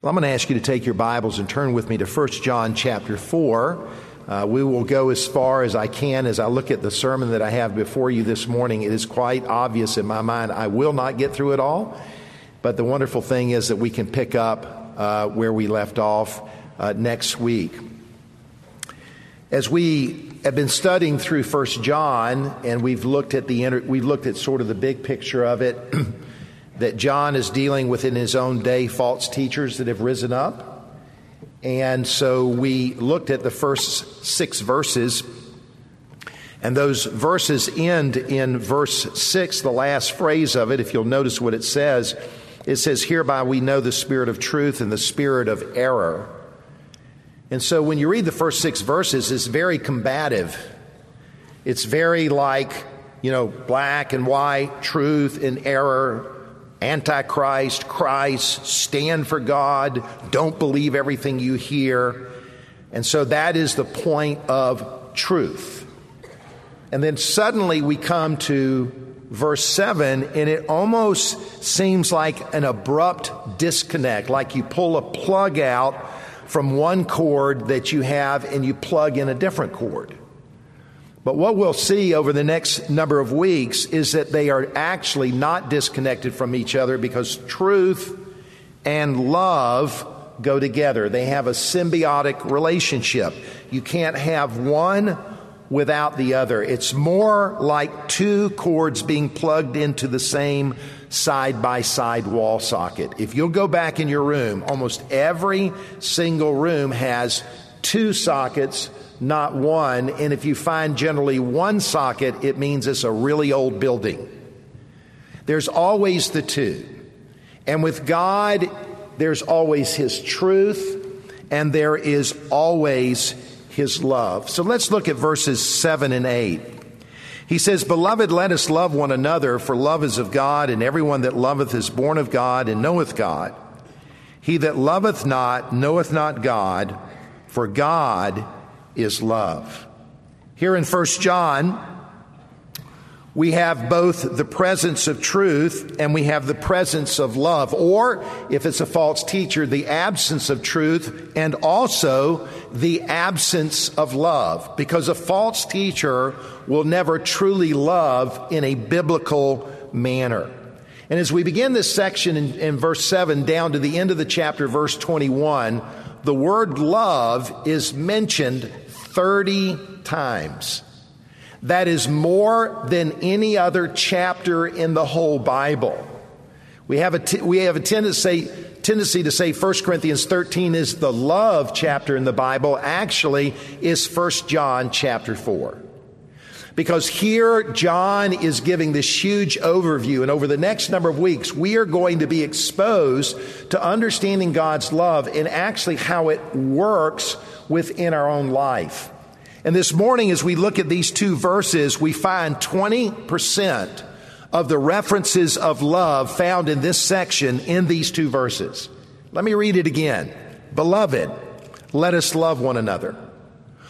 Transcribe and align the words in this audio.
Well, 0.00 0.10
I'm 0.10 0.14
going 0.14 0.22
to 0.22 0.28
ask 0.28 0.48
you 0.48 0.54
to 0.54 0.62
take 0.62 0.84
your 0.84 0.94
Bibles 0.94 1.40
and 1.40 1.50
turn 1.50 1.72
with 1.72 1.88
me 1.88 1.96
to 1.96 2.06
1 2.06 2.28
John 2.28 2.76
chapter 2.76 3.16
4. 3.16 3.88
Uh, 4.28 4.46
we 4.48 4.62
will 4.62 4.84
go 4.84 5.08
as 5.08 5.26
far 5.26 5.64
as 5.64 5.74
I 5.74 5.88
can 5.88 6.26
as 6.26 6.38
I 6.38 6.46
look 6.46 6.70
at 6.70 6.82
the 6.82 6.90
sermon 6.92 7.32
that 7.32 7.42
I 7.42 7.50
have 7.50 7.74
before 7.74 8.08
you 8.08 8.22
this 8.22 8.46
morning. 8.46 8.82
It 8.82 8.92
is 8.92 9.06
quite 9.06 9.44
obvious 9.46 9.98
in 9.98 10.06
my 10.06 10.22
mind 10.22 10.52
I 10.52 10.68
will 10.68 10.92
not 10.92 11.18
get 11.18 11.34
through 11.34 11.54
it 11.54 11.58
all, 11.58 12.00
but 12.62 12.76
the 12.76 12.84
wonderful 12.84 13.22
thing 13.22 13.50
is 13.50 13.66
that 13.68 13.76
we 13.78 13.90
can 13.90 14.06
pick 14.06 14.36
up 14.36 14.94
uh, 14.96 15.28
where 15.30 15.52
we 15.52 15.66
left 15.66 15.98
off 15.98 16.48
uh, 16.78 16.92
next 16.96 17.40
week. 17.40 17.76
As 19.50 19.68
we 19.68 20.30
have 20.44 20.54
been 20.54 20.68
studying 20.68 21.18
through 21.18 21.42
1 21.42 21.66
John, 21.82 22.54
and 22.62 22.84
we've 22.84 23.04
looked 23.04 23.34
at 23.34 23.48
the 23.48 23.64
inter- 23.64 23.82
we've 23.84 24.04
looked 24.04 24.26
at 24.26 24.36
sort 24.36 24.60
of 24.60 24.68
the 24.68 24.76
big 24.76 25.02
picture 25.02 25.42
of 25.42 25.60
it. 25.60 25.76
that 26.78 26.96
John 26.96 27.36
is 27.36 27.50
dealing 27.50 27.88
with 27.88 28.04
in 28.04 28.14
his 28.14 28.34
own 28.34 28.62
day 28.62 28.86
false 28.86 29.28
teachers 29.28 29.78
that 29.78 29.88
have 29.88 30.00
risen 30.00 30.32
up. 30.32 30.96
And 31.62 32.06
so 32.06 32.46
we 32.46 32.94
looked 32.94 33.30
at 33.30 33.42
the 33.42 33.50
first 33.50 34.24
six 34.24 34.60
verses, 34.60 35.24
and 36.62 36.76
those 36.76 37.04
verses 37.04 37.68
end 37.76 38.16
in 38.16 38.58
verse 38.58 39.20
six, 39.20 39.60
the 39.60 39.70
last 39.70 40.12
phrase 40.12 40.54
of 40.54 40.70
it. 40.70 40.78
If 40.78 40.94
you'll 40.94 41.04
notice 41.04 41.40
what 41.40 41.54
it 41.54 41.64
says, 41.64 42.14
it 42.64 42.76
says, 42.76 43.02
Hereby 43.02 43.42
we 43.42 43.60
know 43.60 43.80
the 43.80 43.92
spirit 43.92 44.28
of 44.28 44.38
truth 44.38 44.80
and 44.80 44.92
the 44.92 44.98
spirit 44.98 45.48
of 45.48 45.76
error. 45.76 46.28
And 47.50 47.62
so 47.62 47.82
when 47.82 47.98
you 47.98 48.08
read 48.08 48.24
the 48.24 48.32
first 48.32 48.60
six 48.60 48.82
verses, 48.82 49.32
it's 49.32 49.46
very 49.46 49.78
combative. 49.78 50.56
It's 51.64 51.84
very 51.84 52.28
like, 52.28 52.84
you 53.22 53.32
know, 53.32 53.46
black 53.48 54.12
and 54.12 54.26
white, 54.26 54.82
truth 54.82 55.42
and 55.42 55.66
error, 55.66 56.37
Antichrist, 56.80 57.88
Christ, 57.88 58.66
stand 58.66 59.26
for 59.26 59.40
God, 59.40 60.04
don't 60.30 60.58
believe 60.58 60.94
everything 60.94 61.38
you 61.40 61.54
hear. 61.54 62.28
And 62.92 63.04
so 63.04 63.24
that 63.24 63.56
is 63.56 63.74
the 63.74 63.84
point 63.84 64.38
of 64.48 65.14
truth. 65.14 65.86
And 66.92 67.02
then 67.02 67.16
suddenly 67.16 67.82
we 67.82 67.96
come 67.96 68.36
to 68.38 68.92
verse 69.30 69.64
7, 69.64 70.24
and 70.24 70.48
it 70.48 70.68
almost 70.68 71.62
seems 71.62 72.12
like 72.12 72.54
an 72.54 72.64
abrupt 72.64 73.58
disconnect, 73.58 74.30
like 74.30 74.54
you 74.54 74.62
pull 74.62 74.96
a 74.96 75.02
plug 75.02 75.58
out 75.58 76.10
from 76.46 76.76
one 76.76 77.04
cord 77.04 77.68
that 77.68 77.92
you 77.92 78.00
have 78.00 78.44
and 78.44 78.64
you 78.64 78.72
plug 78.72 79.18
in 79.18 79.28
a 79.28 79.34
different 79.34 79.72
cord. 79.74 80.16
But 81.24 81.36
what 81.36 81.56
we'll 81.56 81.72
see 81.72 82.14
over 82.14 82.32
the 82.32 82.44
next 82.44 82.88
number 82.88 83.20
of 83.20 83.32
weeks 83.32 83.84
is 83.86 84.12
that 84.12 84.32
they 84.32 84.50
are 84.50 84.70
actually 84.74 85.32
not 85.32 85.68
disconnected 85.68 86.34
from 86.34 86.54
each 86.54 86.74
other 86.74 86.96
because 86.96 87.36
truth 87.46 88.18
and 88.84 89.30
love 89.30 90.06
go 90.40 90.60
together. 90.60 91.08
They 91.08 91.26
have 91.26 91.46
a 91.46 91.52
symbiotic 91.52 92.50
relationship. 92.50 93.34
You 93.70 93.82
can't 93.82 94.16
have 94.16 94.56
one 94.58 95.18
without 95.70 96.16
the 96.16 96.34
other. 96.34 96.62
It's 96.62 96.94
more 96.94 97.56
like 97.60 98.08
two 98.08 98.50
cords 98.50 99.02
being 99.02 99.28
plugged 99.28 99.76
into 99.76 100.08
the 100.08 100.20
same 100.20 100.76
side 101.10 101.60
by 101.60 101.82
side 101.82 102.26
wall 102.26 102.60
socket. 102.60 103.14
If 103.18 103.34
you'll 103.34 103.48
go 103.48 103.68
back 103.68 104.00
in 104.00 104.08
your 104.08 104.22
room, 104.22 104.62
almost 104.66 105.02
every 105.10 105.72
single 105.98 106.54
room 106.54 106.90
has 106.90 107.42
two 107.82 108.12
sockets 108.12 108.90
not 109.20 109.54
one. 109.54 110.10
And 110.10 110.32
if 110.32 110.44
you 110.44 110.54
find 110.54 110.96
generally 110.96 111.38
one 111.38 111.80
socket, 111.80 112.44
it 112.44 112.58
means 112.58 112.86
it's 112.86 113.04
a 113.04 113.10
really 113.10 113.52
old 113.52 113.80
building. 113.80 114.28
There's 115.46 115.68
always 115.68 116.30
the 116.30 116.42
two. 116.42 116.86
And 117.66 117.82
with 117.82 118.06
God, 118.06 118.70
there's 119.18 119.42
always 119.42 119.94
His 119.94 120.22
truth 120.22 121.06
and 121.50 121.72
there 121.72 121.96
is 121.96 122.36
always 122.50 123.30
His 123.70 124.02
love. 124.02 124.50
So 124.50 124.62
let's 124.62 124.90
look 124.90 125.08
at 125.08 125.16
verses 125.16 125.64
7 125.64 126.12
and 126.12 126.26
8. 126.26 126.60
He 127.46 127.58
says, 127.58 127.82
Beloved, 127.84 128.30
let 128.30 128.52
us 128.52 128.68
love 128.68 128.94
one 128.94 129.10
another, 129.10 129.58
for 129.58 129.74
love 129.74 130.04
is 130.04 130.18
of 130.18 130.30
God, 130.30 130.68
and 130.68 130.82
everyone 130.82 131.22
that 131.22 131.34
loveth 131.34 131.74
is 131.74 131.88
born 131.88 132.18
of 132.18 132.30
God 132.30 132.68
and 132.68 132.82
knoweth 132.82 133.16
God. 133.16 133.54
He 134.42 134.58
that 134.58 134.76
loveth 134.76 135.24
not 135.24 135.74
knoweth 135.74 136.12
not 136.12 136.42
God, 136.42 136.98
for 137.46 137.66
God 137.66 138.44
is 138.94 139.22
love. 139.22 139.86
Here 140.54 140.74
in 140.74 140.84
1 140.84 141.04
John, 141.20 141.98
we 143.38 143.52
have 143.52 143.88
both 143.88 144.36
the 144.36 144.44
presence 144.44 145.06
of 145.06 145.22
truth 145.22 145.96
and 146.00 146.12
we 146.12 146.24
have 146.24 146.48
the 146.48 146.56
presence 146.56 147.20
of 147.20 147.36
love. 147.36 147.72
Or, 147.72 148.24
if 148.50 148.66
it's 148.66 148.80
a 148.80 148.86
false 148.86 149.22
teacher, 149.22 149.64
the 149.64 149.86
absence 149.86 150.50
of 150.50 150.60
truth 150.60 151.32
and 151.36 151.54
also 151.56 152.48
the 152.72 153.02
absence 153.02 153.90
of 153.90 154.14
love. 154.14 154.76
Because 154.76 155.08
a 155.08 155.14
false 155.14 155.64
teacher 155.66 156.34
will 156.66 156.82
never 156.82 157.20
truly 157.20 157.74
love 157.74 158.48
in 158.50 158.64
a 158.64 158.74
biblical 158.74 159.70
manner. 159.92 160.50
And 161.10 161.20
as 161.20 161.32
we 161.32 161.44
begin 161.44 161.74
this 161.74 161.94
section 161.94 162.36
in, 162.36 162.54
in 162.54 162.76
verse 162.76 163.04
7 163.04 163.44
down 163.44 163.72
to 163.72 163.78
the 163.78 163.98
end 163.98 164.10
of 164.10 164.16
the 164.16 164.24
chapter, 164.24 164.66
verse 164.66 164.96
21, 164.96 165.80
the 166.24 166.34
word 166.34 166.78
love 166.78 167.66
is 167.66 167.92
mentioned 167.94 168.70
30 168.88 169.78
times. 170.04 170.82
That 171.62 171.88
is 171.88 172.08
more 172.08 172.84
than 172.88 173.12
any 173.20 173.56
other 173.56 173.88
chapter 173.88 174.66
in 174.66 174.94
the 174.94 175.04
whole 175.04 175.38
Bible. 175.38 176.06
We 176.86 176.98
have 176.98 177.14
a, 177.14 177.18
t- 177.18 177.40
we 177.40 177.58
have 177.58 177.76
a 177.76 177.80
tendency, 177.80 178.48
tendency 178.82 179.24
to 179.24 179.30
say 179.30 179.52
1 179.52 179.74
Corinthians 179.84 180.24
13 180.24 180.74
is 180.74 180.96
the 180.96 181.12
love 181.12 181.74
chapter 181.74 182.16
in 182.16 182.24
the 182.24 182.32
Bible. 182.32 182.78
Actually, 182.78 183.54
is 183.80 184.06
1 184.14 184.30
John 184.46 184.90
chapter 184.90 185.34
4. 185.34 185.87
Because 186.78 187.08
here 187.08 187.64
John 187.64 188.32
is 188.32 188.60
giving 188.60 188.92
this 188.92 189.24
huge 189.24 189.58
overview, 189.58 190.22
and 190.22 190.30
over 190.30 190.46
the 190.46 190.56
next 190.56 190.90
number 190.90 191.08
of 191.08 191.18
weeks, 191.18 191.52
we 191.52 191.74
are 191.74 191.84
going 191.84 192.20
to 192.20 192.28
be 192.28 192.44
exposed 192.44 193.36
to 193.72 193.84
understanding 193.84 194.52
God's 194.52 194.92
love 194.92 195.26
and 195.26 195.48
actually 195.48 195.96
how 195.96 196.28
it 196.28 196.54
works 196.54 197.36
within 197.68 198.14
our 198.14 198.30
own 198.30 198.50
life. 198.50 199.10
And 199.64 199.74
this 199.74 199.92
morning, 199.92 200.30
as 200.30 200.44
we 200.44 200.54
look 200.54 200.78
at 200.78 200.88
these 200.88 201.10
two 201.10 201.34
verses, 201.34 202.00
we 202.00 202.12
find 202.12 202.54
20% 202.54 204.04
of 204.52 204.68
the 204.68 204.78
references 204.78 205.56
of 205.56 205.82
love 205.82 206.30
found 206.30 206.68
in 206.68 206.80
this 206.80 207.02
section 207.02 207.58
in 207.58 207.88
these 207.88 208.12
two 208.12 208.28
verses. 208.28 208.88
Let 209.32 209.44
me 209.44 209.54
read 209.54 209.74
it 209.74 209.88
again. 209.88 210.32
Beloved, 210.76 211.28
let 211.92 212.14
us 212.14 212.36
love 212.36 212.60
one 212.60 212.76
another. 212.76 213.16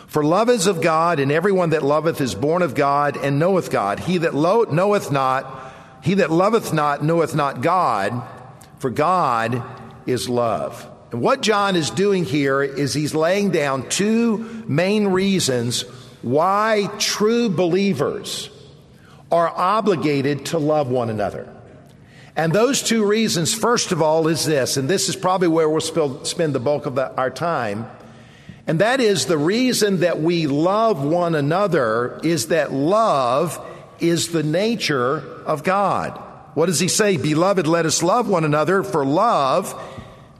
For 0.08 0.24
love 0.24 0.48
is 0.48 0.66
of 0.66 0.80
God, 0.80 1.20
and 1.20 1.30
everyone 1.30 1.70
that 1.70 1.82
loveth 1.82 2.20
is 2.20 2.34
born 2.34 2.62
of 2.62 2.74
God 2.74 3.16
and 3.18 3.38
knoweth 3.38 3.70
God. 3.70 4.00
He 4.00 4.18
that 4.18 4.34
lo- 4.34 4.64
knoweth 4.64 5.12
not, 5.12 5.74
he 6.02 6.14
that 6.14 6.30
loveth 6.30 6.72
not 6.72 7.04
knoweth 7.04 7.34
not 7.34 7.60
God, 7.60 8.22
for 8.78 8.88
God 8.88 9.62
is 10.06 10.28
love. 10.28 10.90
And 11.12 11.20
what 11.20 11.42
John 11.42 11.76
is 11.76 11.90
doing 11.90 12.24
here 12.24 12.62
is 12.62 12.94
he's 12.94 13.14
laying 13.14 13.50
down 13.50 13.88
two 13.90 14.64
main 14.66 15.08
reasons 15.08 15.82
why 16.22 16.90
true 16.98 17.50
believers 17.50 18.48
are 19.30 19.48
obligated 19.48 20.46
to 20.46 20.58
love 20.58 20.88
one 20.88 21.10
another. 21.10 21.54
And 22.34 22.52
those 22.52 22.82
two 22.82 23.04
reasons, 23.04 23.52
first 23.52 23.92
of 23.92 24.00
all, 24.00 24.28
is 24.28 24.46
this, 24.46 24.78
and 24.78 24.88
this 24.88 25.08
is 25.10 25.16
probably 25.16 25.48
where 25.48 25.68
we'll 25.68 26.24
spend 26.24 26.54
the 26.54 26.60
bulk 26.60 26.86
of 26.86 26.94
the, 26.94 27.14
our 27.14 27.30
time, 27.30 27.90
and 28.68 28.80
that 28.80 29.00
is 29.00 29.24
the 29.24 29.38
reason 29.38 30.00
that 30.00 30.20
we 30.20 30.46
love 30.46 31.02
one 31.02 31.34
another 31.34 32.20
is 32.22 32.48
that 32.48 32.70
love 32.70 33.58
is 33.98 34.28
the 34.28 34.42
nature 34.42 35.20
of 35.46 35.64
God. 35.64 36.10
What 36.52 36.66
does 36.66 36.78
he 36.78 36.88
say? 36.88 37.16
Beloved, 37.16 37.66
let 37.66 37.86
us 37.86 38.02
love 38.02 38.28
one 38.28 38.44
another, 38.44 38.82
for 38.82 39.06
love 39.06 39.74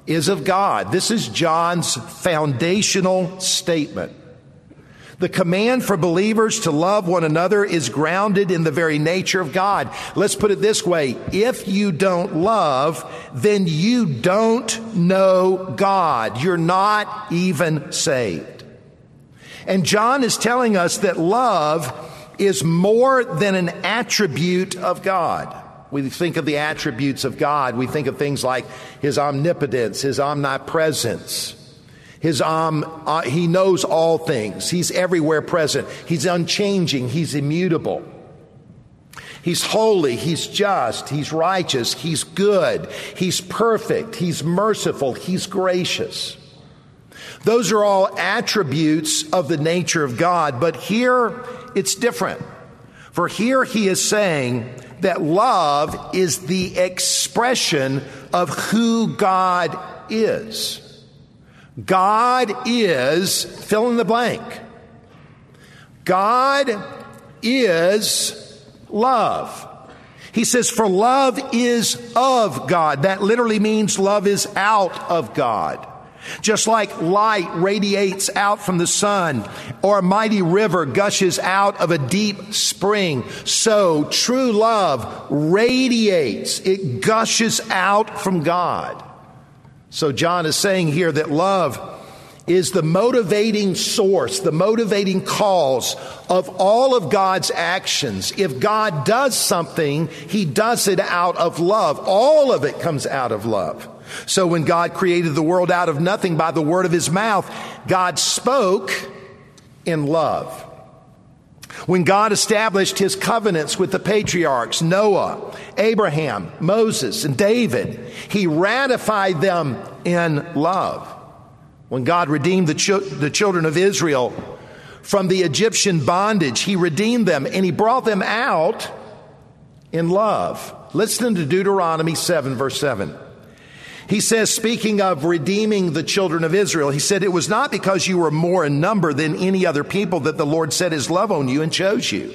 is 0.06 0.28
of 0.28 0.44
God. 0.44 0.93
This 0.93 1.11
is 1.11 1.28
John's 1.28 1.94
foundational 1.94 3.41
statement. 3.41 4.12
The 5.19 5.29
command 5.29 5.85
for 5.85 5.97
believers 5.97 6.61
to 6.61 6.70
love 6.70 7.09
one 7.09 7.25
another 7.25 7.65
is 7.65 7.88
grounded 7.88 8.53
in 8.53 8.62
the 8.62 8.70
very 8.70 9.00
nature 9.00 9.41
of 9.41 9.53
God. 9.53 9.93
Let's 10.15 10.37
put 10.37 10.53
it 10.53 10.61
this 10.61 10.87
way. 10.87 11.17
If 11.32 11.67
you 11.67 11.91
don't 11.91 12.37
love, 12.37 13.05
then 13.35 13.65
you 13.67 14.06
don't 14.06 14.94
know 14.94 15.75
God. 15.76 16.41
You're 16.41 16.56
not 16.56 17.32
even 17.32 17.91
saved. 17.91 18.62
And 19.67 19.85
John 19.85 20.23
is 20.23 20.38
telling 20.38 20.76
us 20.76 20.99
that 20.99 21.19
love 21.19 21.93
is 22.38 22.62
more 22.62 23.25
than 23.25 23.56
an 23.56 23.70
attribute 23.82 24.76
of 24.76 25.03
God. 25.03 25.65
We 25.91 26.09
think 26.11 26.37
of 26.37 26.47
the 26.47 26.59
attributes 26.59 27.25
of 27.25 27.38
God. 27.38 27.76
We 27.76 27.88
think 27.88 28.06
of 28.06 28.19
things 28.19 28.44
like 28.44 28.67
His 29.00 29.19
omnipotence, 29.19 30.00
His 30.03 30.20
omnipresence. 30.20 31.56
His 32.20 32.41
um, 32.43 32.85
uh, 33.06 33.23
he 33.23 33.47
knows 33.47 33.85
all 33.85 34.19
things. 34.19 34.70
He's 34.70 34.91
everywhere 34.91 35.43
present. 35.43 35.88
He's 36.06 36.26
unchanging. 36.26 37.09
He's 37.09 37.35
immutable. 37.35 38.05
He's 39.43 39.65
holy, 39.65 40.17
He's 40.17 40.47
just, 40.47 41.09
He's 41.09 41.32
righteous, 41.32 41.94
He's 41.94 42.25
good, 42.25 42.91
He's 43.17 43.41
perfect, 43.41 44.17
He's 44.17 44.44
merciful, 44.44 45.15
He's 45.15 45.47
gracious. 45.47 46.37
Those 47.44 47.73
are 47.73 47.85
all 47.85 48.19
attributes 48.19 49.31
of 49.32 49.49
the 49.49 49.56
nature 49.56 50.05
of 50.05 50.19
God, 50.19 50.61
but 50.61 50.76
here 50.76 51.44
it's 51.75 51.94
different. 51.94 52.43
For 53.12 53.29
here 53.29 53.65
he 53.65 53.88
is 53.88 54.06
saying 54.06 54.73
that 55.00 55.23
love 55.23 56.15
is 56.15 56.41
the 56.41 56.79
expression 56.79 58.03
of 58.32 58.50
who 58.50 59.17
God 59.17 59.79
is. 60.11 60.88
God 61.85 62.67
is, 62.67 63.45
fill 63.45 63.91
in 63.91 63.97
the 63.97 64.05
blank. 64.05 64.43
God 66.05 66.71
is 67.43 68.65
love. 68.89 69.65
He 70.33 70.45
says, 70.45 70.71
for 70.71 70.89
love 70.89 71.39
is 71.53 72.13
of 72.17 72.69
God. 72.69 73.03
That 73.03 73.23
literally 73.23 73.59
means 73.59 73.99
love 73.99 74.27
is 74.27 74.47
out 74.57 74.99
of 75.11 75.35
God. 75.35 75.87
Just 76.41 76.67
like 76.67 77.01
light 77.01 77.49
radiates 77.55 78.29
out 78.35 78.61
from 78.61 78.79
the 78.79 78.87
sun 78.87 79.49
or 79.83 79.99
a 79.99 80.03
mighty 80.03 80.43
river 80.43 80.85
gushes 80.85 81.39
out 81.39 81.81
of 81.81 81.91
a 81.91 81.99
deep 81.99 82.53
spring, 82.53 83.29
so 83.45 84.05
true 84.05 84.53
love 84.53 85.27
radiates. 85.31 86.61
It 86.61 87.01
gushes 87.01 87.61
out 87.71 88.21
from 88.21 88.43
God. 88.43 89.03
So 89.90 90.12
John 90.12 90.46
is 90.46 90.56
saying 90.56 90.88
here 90.88 91.11
that 91.12 91.31
love 91.31 91.96
is 92.46 92.70
the 92.70 92.82
motivating 92.82 93.75
source, 93.75 94.40
the 94.40 94.52
motivating 94.52 95.25
cause 95.25 95.94
of 96.29 96.49
all 96.58 96.96
of 96.96 97.11
God's 97.11 97.50
actions. 97.50 98.32
If 98.37 98.58
God 98.58 99.05
does 99.05 99.37
something, 99.37 100.08
He 100.08 100.44
does 100.44 100.88
it 100.88 101.00
out 101.00 101.37
of 101.37 101.61
love. 101.61 102.00
All 102.06 102.52
of 102.52 102.64
it 102.64 102.81
comes 102.81 103.06
out 103.06 103.32
of 103.32 103.44
love. 103.44 103.87
So 104.26 104.46
when 104.46 104.64
God 104.64 104.94
created 104.94 105.35
the 105.35 105.43
world 105.43 105.70
out 105.70 105.88
of 105.88 106.00
nothing 106.00 106.37
by 106.37 106.50
the 106.50 106.62
word 106.62 106.87
of 106.87 106.93
his 106.93 107.11
mouth, 107.11 107.50
God 107.87 108.19
spoke 108.19 108.91
in 109.84 110.06
love. 110.06 110.64
When 111.88 112.05
God 112.05 112.32
established 112.32 112.99
his 112.99 113.17
covenants 113.17 113.79
with 113.79 113.93
the 113.93 113.99
patriarchs, 113.99 114.82
Noah, 114.82 115.56
Abraham, 115.79 116.52
Moses, 116.61 117.25
and 117.25 117.35
David, 117.35 117.99
he 118.29 118.46
ratified 118.46 119.40
them 119.40 119.82
in 120.05 120.52
love. 120.55 121.08
When 121.88 122.05
God 122.05 122.29
redeemed 122.29 122.67
the, 122.67 122.75
ch- 122.75 123.08
the 123.11 123.31
children 123.31 123.64
of 123.64 123.79
Israel 123.79 124.35
from 125.00 125.29
the 125.29 125.40
Egyptian 125.40 126.05
bondage, 126.05 126.61
he 126.61 126.76
redeemed 126.76 127.25
them 127.25 127.46
and 127.46 127.64
he 127.64 127.70
brought 127.70 128.05
them 128.05 128.20
out 128.20 128.91
in 129.91 130.11
love. 130.11 130.75
Listen 130.93 131.37
to 131.37 131.46
Deuteronomy 131.46 132.14
7, 132.14 132.55
verse 132.55 132.79
7. 132.79 133.19
He 134.08 134.20
says, 134.20 134.49
speaking 134.49 135.02
of 135.02 135.25
redeeming 135.25 135.93
the 135.93 136.02
children 136.02 136.43
of 136.43 136.55
Israel, 136.55 136.88
he 136.88 136.99
said, 136.99 137.22
It 137.22 137.32
was 137.32 137.49
not 137.49 137.70
because 137.70 138.06
you 138.06 138.16
were 138.19 138.31
more 138.31 138.64
in 138.64 138.81
number 138.81 139.12
than 139.12 139.37
any 139.37 139.66
other 139.66 139.84
people 139.84 140.20
that 140.20 140.38
the 140.38 140.46
Lord 140.46 140.72
set 140.72 140.93
his 140.93 141.10
love 141.10 141.31
on 141.31 141.46
you 141.49 141.60
and 141.60 141.70
chose 141.70 142.10
you. 142.10 142.34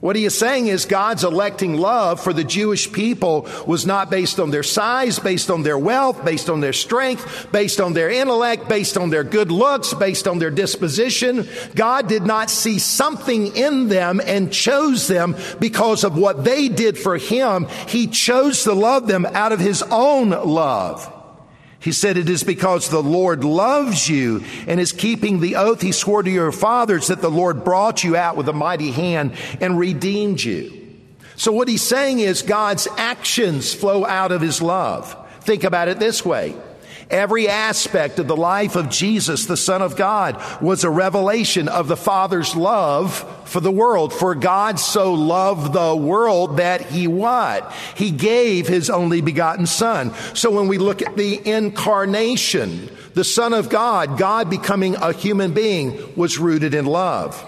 What 0.00 0.16
he 0.16 0.24
is 0.24 0.34
saying 0.36 0.68
is 0.68 0.86
God's 0.86 1.24
electing 1.24 1.76
love 1.76 2.22
for 2.22 2.32
the 2.32 2.42
Jewish 2.42 2.90
people 2.90 3.46
was 3.66 3.84
not 3.84 4.10
based 4.10 4.40
on 4.40 4.50
their 4.50 4.62
size, 4.62 5.18
based 5.18 5.50
on 5.50 5.62
their 5.62 5.78
wealth, 5.78 6.24
based 6.24 6.48
on 6.48 6.60
their 6.60 6.72
strength, 6.72 7.48
based 7.52 7.82
on 7.82 7.92
their 7.92 8.08
intellect, 8.08 8.66
based 8.66 8.96
on 8.96 9.10
their 9.10 9.24
good 9.24 9.52
looks, 9.52 9.92
based 9.92 10.26
on 10.26 10.38
their 10.38 10.50
disposition. 10.50 11.46
God 11.74 12.08
did 12.08 12.22
not 12.22 12.48
see 12.48 12.78
something 12.78 13.54
in 13.54 13.88
them 13.88 14.22
and 14.24 14.50
chose 14.50 15.06
them 15.06 15.36
because 15.58 16.02
of 16.02 16.16
what 16.16 16.44
they 16.44 16.70
did 16.70 16.96
for 16.96 17.18
him. 17.18 17.66
He 17.86 18.06
chose 18.06 18.64
to 18.64 18.72
love 18.72 19.06
them 19.06 19.26
out 19.26 19.52
of 19.52 19.60
his 19.60 19.82
own 19.82 20.30
love. 20.30 21.19
He 21.80 21.92
said, 21.92 22.18
It 22.18 22.28
is 22.28 22.44
because 22.44 22.88
the 22.88 23.02
Lord 23.02 23.42
loves 23.42 24.08
you 24.08 24.44
and 24.66 24.78
is 24.78 24.92
keeping 24.92 25.40
the 25.40 25.56
oath 25.56 25.80
he 25.80 25.92
swore 25.92 26.22
to 26.22 26.30
your 26.30 26.52
fathers 26.52 27.08
that 27.08 27.22
the 27.22 27.30
Lord 27.30 27.64
brought 27.64 28.04
you 28.04 28.16
out 28.16 28.36
with 28.36 28.48
a 28.48 28.52
mighty 28.52 28.90
hand 28.90 29.32
and 29.60 29.78
redeemed 29.78 30.42
you. 30.42 30.76
So 31.36 31.52
what 31.52 31.68
he's 31.68 31.82
saying 31.82 32.20
is 32.20 32.42
God's 32.42 32.86
actions 32.98 33.72
flow 33.72 34.04
out 34.04 34.30
of 34.30 34.42
his 34.42 34.60
love. 34.60 35.16
Think 35.40 35.64
about 35.64 35.88
it 35.88 35.98
this 35.98 36.22
way. 36.22 36.54
Every 37.10 37.48
aspect 37.48 38.20
of 38.20 38.28
the 38.28 38.36
life 38.36 38.76
of 38.76 38.88
Jesus, 38.88 39.46
the 39.46 39.56
Son 39.56 39.82
of 39.82 39.96
God, 39.96 40.40
was 40.62 40.84
a 40.84 40.90
revelation 40.90 41.68
of 41.68 41.88
the 41.88 41.96
Father's 41.96 42.54
love 42.54 43.26
for 43.48 43.58
the 43.58 43.72
world. 43.72 44.12
For 44.12 44.36
God 44.36 44.78
so 44.78 45.14
loved 45.14 45.72
the 45.72 45.96
world 45.96 46.58
that 46.58 46.82
he 46.82 47.08
what? 47.08 47.72
He 47.96 48.12
gave 48.12 48.68
his 48.68 48.90
only 48.90 49.22
begotten 49.22 49.66
Son. 49.66 50.14
So 50.34 50.52
when 50.52 50.68
we 50.68 50.78
look 50.78 51.02
at 51.02 51.16
the 51.16 51.44
incarnation, 51.44 52.88
the 53.14 53.24
Son 53.24 53.54
of 53.54 53.68
God, 53.68 54.16
God 54.16 54.48
becoming 54.48 54.94
a 54.94 55.12
human 55.12 55.52
being, 55.52 56.14
was 56.14 56.38
rooted 56.38 56.74
in 56.74 56.86
love. 56.86 57.40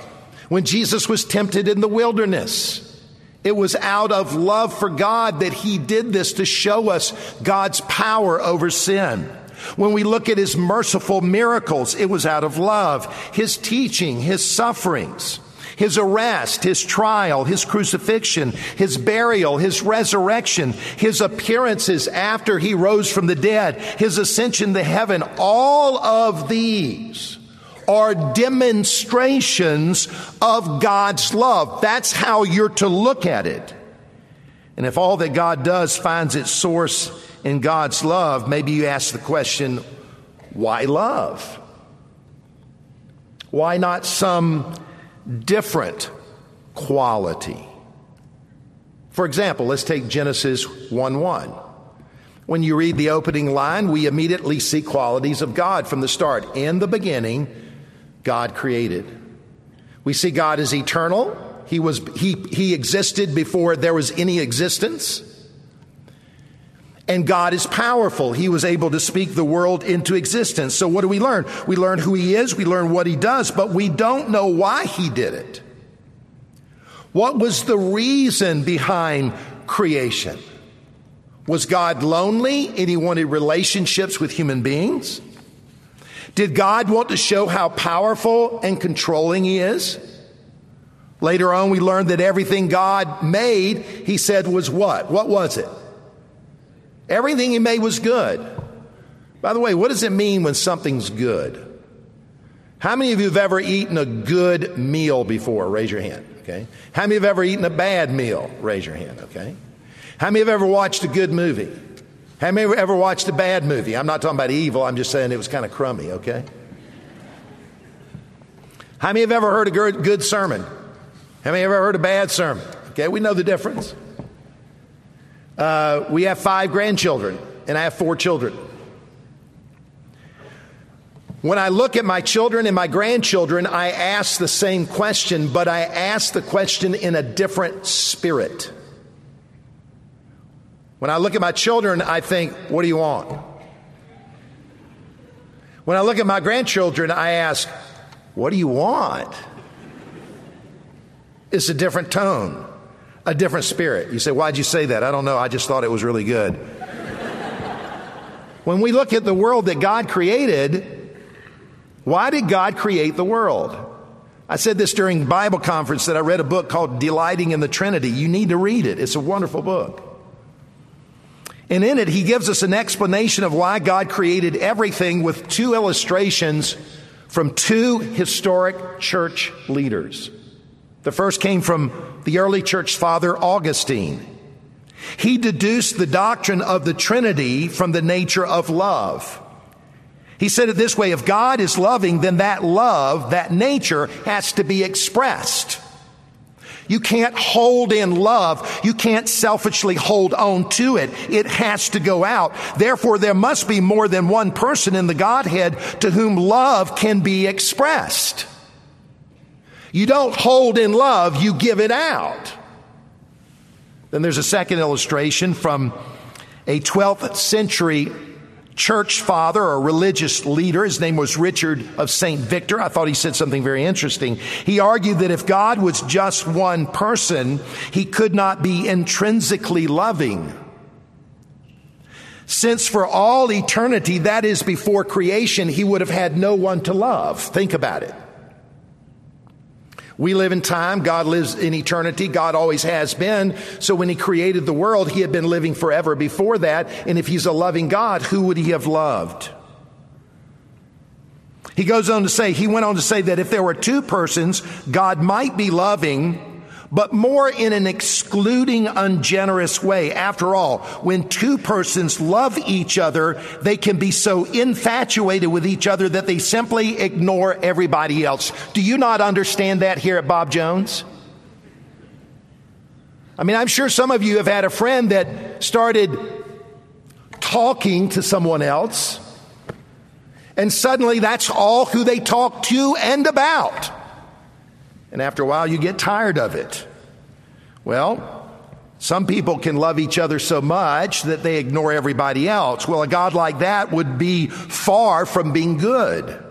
When 0.48 0.64
Jesus 0.64 1.08
was 1.08 1.24
tempted 1.24 1.68
in 1.68 1.80
the 1.80 1.88
wilderness, 1.88 3.00
it 3.44 3.56
was 3.56 3.76
out 3.76 4.10
of 4.10 4.34
love 4.34 4.76
for 4.76 4.88
God 4.88 5.40
that 5.40 5.52
he 5.52 5.78
did 5.78 6.12
this 6.12 6.34
to 6.34 6.44
show 6.44 6.90
us 6.90 7.12
God's 7.42 7.80
power 7.82 8.40
over 8.40 8.68
sin. 8.68 9.30
When 9.76 9.92
we 9.92 10.04
look 10.04 10.28
at 10.28 10.38
his 10.38 10.56
merciful 10.56 11.20
miracles, 11.20 11.94
it 11.94 12.10
was 12.10 12.26
out 12.26 12.44
of 12.44 12.58
love. 12.58 13.06
His 13.34 13.56
teaching, 13.56 14.20
his 14.20 14.48
sufferings, 14.48 15.40
his 15.76 15.98
arrest, 15.98 16.64
his 16.64 16.82
trial, 16.82 17.44
his 17.44 17.64
crucifixion, 17.64 18.52
his 18.76 18.96
burial, 18.96 19.58
his 19.58 19.82
resurrection, 19.82 20.72
his 20.72 21.20
appearances 21.20 22.08
after 22.08 22.58
he 22.58 22.74
rose 22.74 23.10
from 23.10 23.26
the 23.26 23.34
dead, 23.34 23.80
his 23.98 24.18
ascension 24.18 24.74
to 24.74 24.82
heaven, 24.82 25.22
all 25.38 25.98
of 25.98 26.48
these 26.48 27.38
are 27.88 28.14
demonstrations 28.14 30.08
of 30.40 30.80
God's 30.80 31.34
love. 31.34 31.80
That's 31.80 32.12
how 32.12 32.44
you're 32.44 32.68
to 32.70 32.88
look 32.88 33.26
at 33.26 33.46
it. 33.46 33.74
And 34.76 34.86
if 34.86 34.96
all 34.96 35.18
that 35.18 35.34
God 35.34 35.64
does 35.64 35.96
finds 35.96 36.36
its 36.36 36.50
source 36.50 37.10
in 37.44 37.60
God's 37.60 38.04
love, 38.04 38.48
maybe 38.48 38.72
you 38.72 38.86
ask 38.86 39.12
the 39.12 39.18
question, 39.18 39.78
why 40.52 40.84
love? 40.84 41.58
Why 43.50 43.78
not 43.78 44.06
some 44.06 44.74
different 45.44 46.10
quality? 46.74 47.66
For 49.10 49.26
example, 49.26 49.66
let's 49.66 49.84
take 49.84 50.08
Genesis 50.08 50.64
1 50.90 51.20
1. 51.20 51.52
When 52.46 52.62
you 52.62 52.76
read 52.76 52.96
the 52.96 53.10
opening 53.10 53.52
line, 53.52 53.88
we 53.88 54.06
immediately 54.06 54.58
see 54.58 54.82
qualities 54.82 55.42
of 55.42 55.54
God 55.54 55.86
from 55.86 56.00
the 56.00 56.08
start. 56.08 56.56
In 56.56 56.78
the 56.78 56.88
beginning, 56.88 57.46
God 58.24 58.54
created. 58.54 59.06
We 60.04 60.12
see 60.12 60.30
God 60.30 60.58
is 60.58 60.74
eternal. 60.74 61.36
He 61.66 61.78
was, 61.78 62.00
he, 62.16 62.34
he 62.50 62.74
existed 62.74 63.34
before 63.34 63.76
there 63.76 63.94
was 63.94 64.10
any 64.12 64.40
existence. 64.40 65.22
And 67.08 67.26
God 67.26 67.52
is 67.52 67.66
powerful. 67.66 68.32
He 68.32 68.48
was 68.48 68.64
able 68.64 68.90
to 68.90 69.00
speak 69.00 69.34
the 69.34 69.44
world 69.44 69.82
into 69.82 70.14
existence. 70.14 70.74
So 70.74 70.86
what 70.86 71.00
do 71.00 71.08
we 71.08 71.18
learn? 71.18 71.46
We 71.66 71.76
learn 71.76 71.98
who 71.98 72.14
He 72.14 72.34
is, 72.34 72.54
we 72.54 72.64
learn 72.64 72.90
what 72.90 73.06
He 73.06 73.16
does, 73.16 73.50
but 73.50 73.70
we 73.70 73.88
don't 73.88 74.30
know 74.30 74.46
why 74.46 74.86
He 74.86 75.10
did 75.10 75.34
it. 75.34 75.62
What 77.12 77.38
was 77.38 77.64
the 77.64 77.76
reason 77.76 78.62
behind 78.62 79.34
creation? 79.66 80.38
Was 81.48 81.66
God 81.66 82.04
lonely 82.04 82.68
and 82.68 82.88
He 82.88 82.96
wanted 82.96 83.26
relationships 83.26 84.20
with 84.20 84.30
human 84.30 84.62
beings? 84.62 85.20
Did 86.34 86.54
God 86.54 86.88
want 86.88 87.08
to 87.08 87.16
show 87.16 87.46
how 87.46 87.68
powerful 87.68 88.60
and 88.60 88.80
controlling 88.80 89.44
He 89.44 89.58
is? 89.58 89.98
Later 91.20 91.52
on, 91.52 91.70
we 91.70 91.80
learned 91.80 92.08
that 92.08 92.20
everything 92.20 92.68
God 92.68 93.24
made, 93.24 93.78
He 93.82 94.16
said 94.18 94.46
was 94.46 94.70
what? 94.70 95.10
What 95.10 95.28
was 95.28 95.58
it? 95.58 95.68
Everything 97.12 97.50
he 97.50 97.58
made 97.58 97.80
was 97.80 97.98
good. 97.98 98.40
By 99.42 99.52
the 99.52 99.60
way, 99.60 99.74
what 99.74 99.88
does 99.88 100.02
it 100.02 100.12
mean 100.12 100.44
when 100.44 100.54
something's 100.54 101.10
good? 101.10 101.68
How 102.78 102.96
many 102.96 103.12
of 103.12 103.20
you 103.20 103.26
have 103.26 103.36
ever 103.36 103.60
eaten 103.60 103.98
a 103.98 104.06
good 104.06 104.78
meal 104.78 105.22
before? 105.22 105.68
Raise 105.68 105.90
your 105.90 106.00
hand, 106.00 106.24
okay? 106.40 106.66
How 106.92 107.02
many 107.02 107.16
have 107.16 107.24
ever 107.24 107.44
eaten 107.44 107.66
a 107.66 107.70
bad 107.70 108.10
meal? 108.10 108.50
Raise 108.62 108.86
your 108.86 108.94
hand, 108.94 109.20
okay? 109.20 109.54
How 110.16 110.28
many 110.30 110.38
have 110.38 110.48
ever 110.48 110.64
watched 110.64 111.04
a 111.04 111.08
good 111.08 111.30
movie? 111.30 111.70
How 112.40 112.50
many 112.50 112.66
have 112.66 112.78
ever 112.78 112.96
watched 112.96 113.28
a 113.28 113.32
bad 113.32 113.64
movie? 113.64 113.94
I'm 113.94 114.06
not 114.06 114.22
talking 114.22 114.38
about 114.38 114.50
evil, 114.50 114.82
I'm 114.82 114.96
just 114.96 115.10
saying 115.10 115.32
it 115.32 115.36
was 115.36 115.48
kind 115.48 115.66
of 115.66 115.70
crummy, 115.70 116.12
okay? 116.12 116.44
How 118.96 119.08
many 119.08 119.20
have 119.20 119.32
ever 119.32 119.50
heard 119.50 119.68
a 119.68 119.92
good, 119.92 120.24
sermon? 120.24 120.62
How 120.62 121.50
many 121.50 121.60
have 121.60 121.72
ever 121.72 121.78
heard 121.78 121.94
a 121.94 121.98
bad 121.98 122.30
sermon? 122.30 122.64
Okay, 122.92 123.06
we 123.08 123.20
know 123.20 123.34
the 123.34 123.44
difference. 123.44 123.94
Uh, 125.56 126.04
we 126.10 126.22
have 126.24 126.38
five 126.38 126.72
grandchildren, 126.72 127.38
and 127.66 127.76
I 127.76 127.82
have 127.84 127.94
four 127.94 128.16
children. 128.16 128.56
When 131.42 131.58
I 131.58 131.68
look 131.68 131.96
at 131.96 132.04
my 132.04 132.20
children 132.20 132.66
and 132.66 132.74
my 132.74 132.86
grandchildren, 132.86 133.66
I 133.66 133.90
ask 133.90 134.38
the 134.38 134.46
same 134.46 134.86
question, 134.86 135.52
but 135.52 135.66
I 135.66 135.80
ask 135.80 136.32
the 136.32 136.42
question 136.42 136.94
in 136.94 137.16
a 137.16 137.22
different 137.22 137.84
spirit. 137.84 138.72
When 141.00 141.10
I 141.10 141.16
look 141.16 141.34
at 141.34 141.40
my 141.40 141.50
children, 141.50 142.00
I 142.00 142.20
think, 142.20 142.52
what 142.68 142.82
do 142.82 142.88
you 142.88 142.98
want? 142.98 143.40
When 145.84 145.96
I 145.96 146.02
look 146.02 146.20
at 146.20 146.26
my 146.26 146.38
grandchildren, 146.38 147.10
I 147.10 147.32
ask, 147.32 147.68
what 148.36 148.50
do 148.50 148.56
you 148.56 148.68
want? 148.68 149.34
It's 151.50 151.68
a 151.68 151.74
different 151.74 152.12
tone, 152.12 152.71
a 153.24 153.34
different 153.34 153.64
spirit. 153.64 154.12
You 154.12 154.18
say, 154.18 154.30
why'd 154.30 154.56
you 154.58 154.64
say 154.64 154.86
that? 154.86 155.02
I 155.02 155.10
don't 155.10 155.24
know. 155.24 155.38
I 155.38 155.48
just 155.48 155.68
thought 155.68 155.84
it 155.84 155.90
was 155.90 156.02
really 156.02 156.24
good. 156.24 156.54
when 158.64 158.80
we 158.80 158.92
look 158.92 159.12
at 159.12 159.24
the 159.24 159.34
world 159.34 159.66
that 159.66 159.80
God 159.80 160.08
created, 160.08 161.16
why 162.04 162.30
did 162.30 162.48
God 162.48 162.76
create 162.76 163.16
the 163.16 163.24
world? 163.24 163.76
I 164.48 164.56
said 164.56 164.76
this 164.76 164.92
during 164.92 165.26
Bible 165.26 165.60
conference 165.60 166.06
that 166.06 166.16
I 166.16 166.20
read 166.20 166.40
a 166.40 166.44
book 166.44 166.68
called 166.68 166.98
Delighting 166.98 167.52
in 167.52 167.60
the 167.60 167.68
Trinity. 167.68 168.10
You 168.10 168.28
need 168.28 168.48
to 168.50 168.56
read 168.56 168.86
it. 168.86 168.98
It's 168.98 169.14
a 169.14 169.20
wonderful 169.20 169.62
book. 169.62 170.08
And 171.70 171.82
in 171.84 171.98
it, 171.98 172.08
he 172.08 172.22
gives 172.22 172.50
us 172.50 172.62
an 172.62 172.74
explanation 172.74 173.44
of 173.44 173.54
why 173.54 173.78
God 173.78 174.10
created 174.10 174.56
everything 174.56 175.22
with 175.22 175.48
two 175.48 175.74
illustrations 175.74 176.76
from 177.28 177.54
two 177.54 177.98
historic 178.00 179.00
church 179.00 179.52
leaders. 179.68 180.30
The 181.02 181.12
first 181.12 181.40
came 181.40 181.60
from 181.60 182.20
the 182.24 182.38
early 182.38 182.62
church 182.62 182.96
father, 182.96 183.36
Augustine. 183.36 184.26
He 185.16 185.38
deduced 185.38 185.98
the 185.98 186.06
doctrine 186.06 186.62
of 186.62 186.84
the 186.84 186.94
Trinity 186.94 187.68
from 187.68 187.92
the 187.92 188.02
nature 188.02 188.46
of 188.46 188.70
love. 188.70 189.40
He 190.38 190.48
said 190.48 190.68
it 190.68 190.76
this 190.76 190.96
way 190.96 191.12
if 191.12 191.24
God 191.24 191.60
is 191.60 191.78
loving, 191.78 192.20
then 192.20 192.38
that 192.38 192.64
love, 192.64 193.30
that 193.30 193.52
nature, 193.52 194.06
has 194.24 194.52
to 194.52 194.64
be 194.64 194.82
expressed. 194.82 195.80
You 196.88 197.00
can't 197.00 197.36
hold 197.38 197.92
in 197.92 198.16
love. 198.16 198.80
You 198.84 198.92
can't 198.92 199.28
selfishly 199.28 199.94
hold 199.94 200.34
on 200.34 200.68
to 200.70 200.96
it. 200.96 201.10
It 201.30 201.46
has 201.46 201.90
to 201.90 202.00
go 202.00 202.24
out. 202.24 202.54
Therefore, 202.76 203.18
there 203.18 203.34
must 203.34 203.68
be 203.68 203.80
more 203.80 204.08
than 204.08 204.28
one 204.28 204.50
person 204.50 204.96
in 204.96 205.06
the 205.06 205.14
Godhead 205.14 205.78
to 206.00 206.10
whom 206.10 206.36
love 206.36 206.96
can 206.96 207.20
be 207.20 207.46
expressed. 207.46 208.46
You 209.92 210.06
don't 210.06 210.34
hold 210.34 210.78
in 210.78 210.92
love, 210.92 211.42
you 211.42 211.54
give 211.54 211.78
it 211.78 211.90
out. 211.90 212.52
Then 214.10 214.22
there's 214.22 214.38
a 214.38 214.42
second 214.42 214.78
illustration 214.78 215.54
from 215.54 215.92
a 216.66 216.80
12th 216.80 217.36
century 217.36 218.10
church 218.74 219.20
father 219.20 219.62
or 219.62 219.80
religious 219.80 220.46
leader. 220.46 220.84
His 220.84 221.00
name 221.00 221.16
was 221.16 221.36
Richard 221.36 221.86
of 221.98 222.10
St. 222.10 222.40
Victor. 222.40 222.80
I 222.80 222.88
thought 222.88 223.08
he 223.08 223.14
said 223.14 223.36
something 223.36 223.62
very 223.62 223.84
interesting. 223.84 224.36
He 224.36 224.80
argued 224.80 225.18
that 225.18 225.30
if 225.30 225.46
God 225.46 225.80
was 225.80 226.00
just 226.02 226.46
one 226.46 226.86
person, 226.86 227.60
he 227.92 228.04
could 228.04 228.34
not 228.34 228.62
be 228.62 228.88
intrinsically 228.88 229.86
loving. 229.86 230.52
Since 232.46 232.88
for 232.88 233.06
all 233.06 233.50
eternity, 233.52 234.18
that 234.18 234.44
is 234.44 234.62
before 234.62 235.04
creation, 235.04 235.68
he 235.68 235.84
would 235.84 236.00
have 236.00 236.10
had 236.10 236.36
no 236.36 236.54
one 236.54 236.82
to 236.82 236.92
love. 236.92 237.40
Think 237.40 237.72
about 237.72 238.02
it. 238.02 238.14
We 240.22 240.34
live 240.34 240.52
in 240.52 240.60
time. 240.60 241.02
God 241.02 241.26
lives 241.26 241.56
in 241.56 241.74
eternity. 241.74 242.28
God 242.28 242.54
always 242.54 242.84
has 242.84 243.12
been. 243.12 243.56
So 243.80 243.96
when 243.96 244.08
he 244.08 244.14
created 244.14 244.66
the 244.66 244.72
world, 244.72 245.10
he 245.10 245.20
had 245.20 245.32
been 245.32 245.46
living 245.46 245.74
forever 245.74 246.14
before 246.14 246.58
that. 246.58 246.88
And 247.08 247.18
if 247.18 247.26
he's 247.26 247.44
a 247.44 247.50
loving 247.50 247.88
God, 247.88 248.22
who 248.22 248.42
would 248.42 248.56
he 248.56 248.70
have 248.70 248.86
loved? 248.86 249.50
He 251.74 251.82
goes 251.82 252.08
on 252.08 252.22
to 252.22 252.28
say, 252.28 252.52
he 252.52 252.68
went 252.68 252.84
on 252.84 252.94
to 252.94 253.02
say 253.02 253.22
that 253.22 253.40
if 253.40 253.50
there 253.50 253.64
were 253.64 253.74
two 253.74 254.00
persons, 254.00 254.60
God 254.88 255.20
might 255.20 255.56
be 255.56 255.72
loving 255.72 256.51
but 256.92 257.14
more 257.14 257.48
in 257.48 257.72
an 257.72 257.86
excluding, 257.86 258.86
ungenerous 258.86 259.82
way. 259.82 260.12
After 260.12 260.54
all, 260.54 260.80
when 261.00 261.26
two 261.26 261.56
persons 261.56 262.20
love 262.20 262.58
each 262.58 262.98
other, 262.98 263.40
they 263.62 263.78
can 263.78 263.98
be 263.98 264.10
so 264.10 264.44
infatuated 264.44 265.48
with 265.48 265.66
each 265.66 265.86
other 265.86 266.06
that 266.10 266.26
they 266.26 266.38
simply 266.38 266.98
ignore 266.98 267.54
everybody 267.54 268.26
else. 268.26 268.52
Do 268.74 268.82
you 268.82 268.98
not 268.98 269.22
understand 269.22 269.80
that 269.80 269.96
here 269.96 270.18
at 270.18 270.28
Bob 270.28 270.50
Jones? 270.50 271.04
I 273.38 273.44
mean, 273.44 273.56
I'm 273.56 273.68
sure 273.68 273.88
some 273.88 274.10
of 274.10 274.22
you 274.22 274.36
have 274.36 274.46
had 274.46 274.66
a 274.66 274.70
friend 274.70 275.10
that 275.12 275.64
started 275.64 276.10
talking 277.40 278.10
to 278.10 278.22
someone 278.22 278.60
else, 278.60 279.18
and 280.58 280.70
suddenly 280.70 281.20
that's 281.20 281.48
all 281.48 281.86
who 281.86 282.04
they 282.04 282.20
talk 282.20 282.64
to 282.64 282.96
and 282.96 283.26
about. 283.26 284.01
And 285.12 285.22
after 285.22 285.42
a 285.42 285.46
while, 285.46 285.66
you 285.66 285.78
get 285.78 285.98
tired 285.98 286.38
of 286.38 286.54
it. 286.54 286.86
Well, 287.84 288.50
some 288.98 289.26
people 289.26 289.58
can 289.58 289.76
love 289.76 289.98
each 289.98 290.18
other 290.18 290.38
so 290.38 290.62
much 290.62 291.22
that 291.24 291.42
they 291.42 291.58
ignore 291.58 291.92
everybody 291.92 292.48
else. 292.48 292.88
Well, 292.88 293.02
a 293.02 293.08
God 293.08 293.34
like 293.34 293.58
that 293.58 293.92
would 293.92 294.16
be 294.16 294.46
far 294.46 295.26
from 295.26 295.52
being 295.52 295.76
good. 295.76 296.42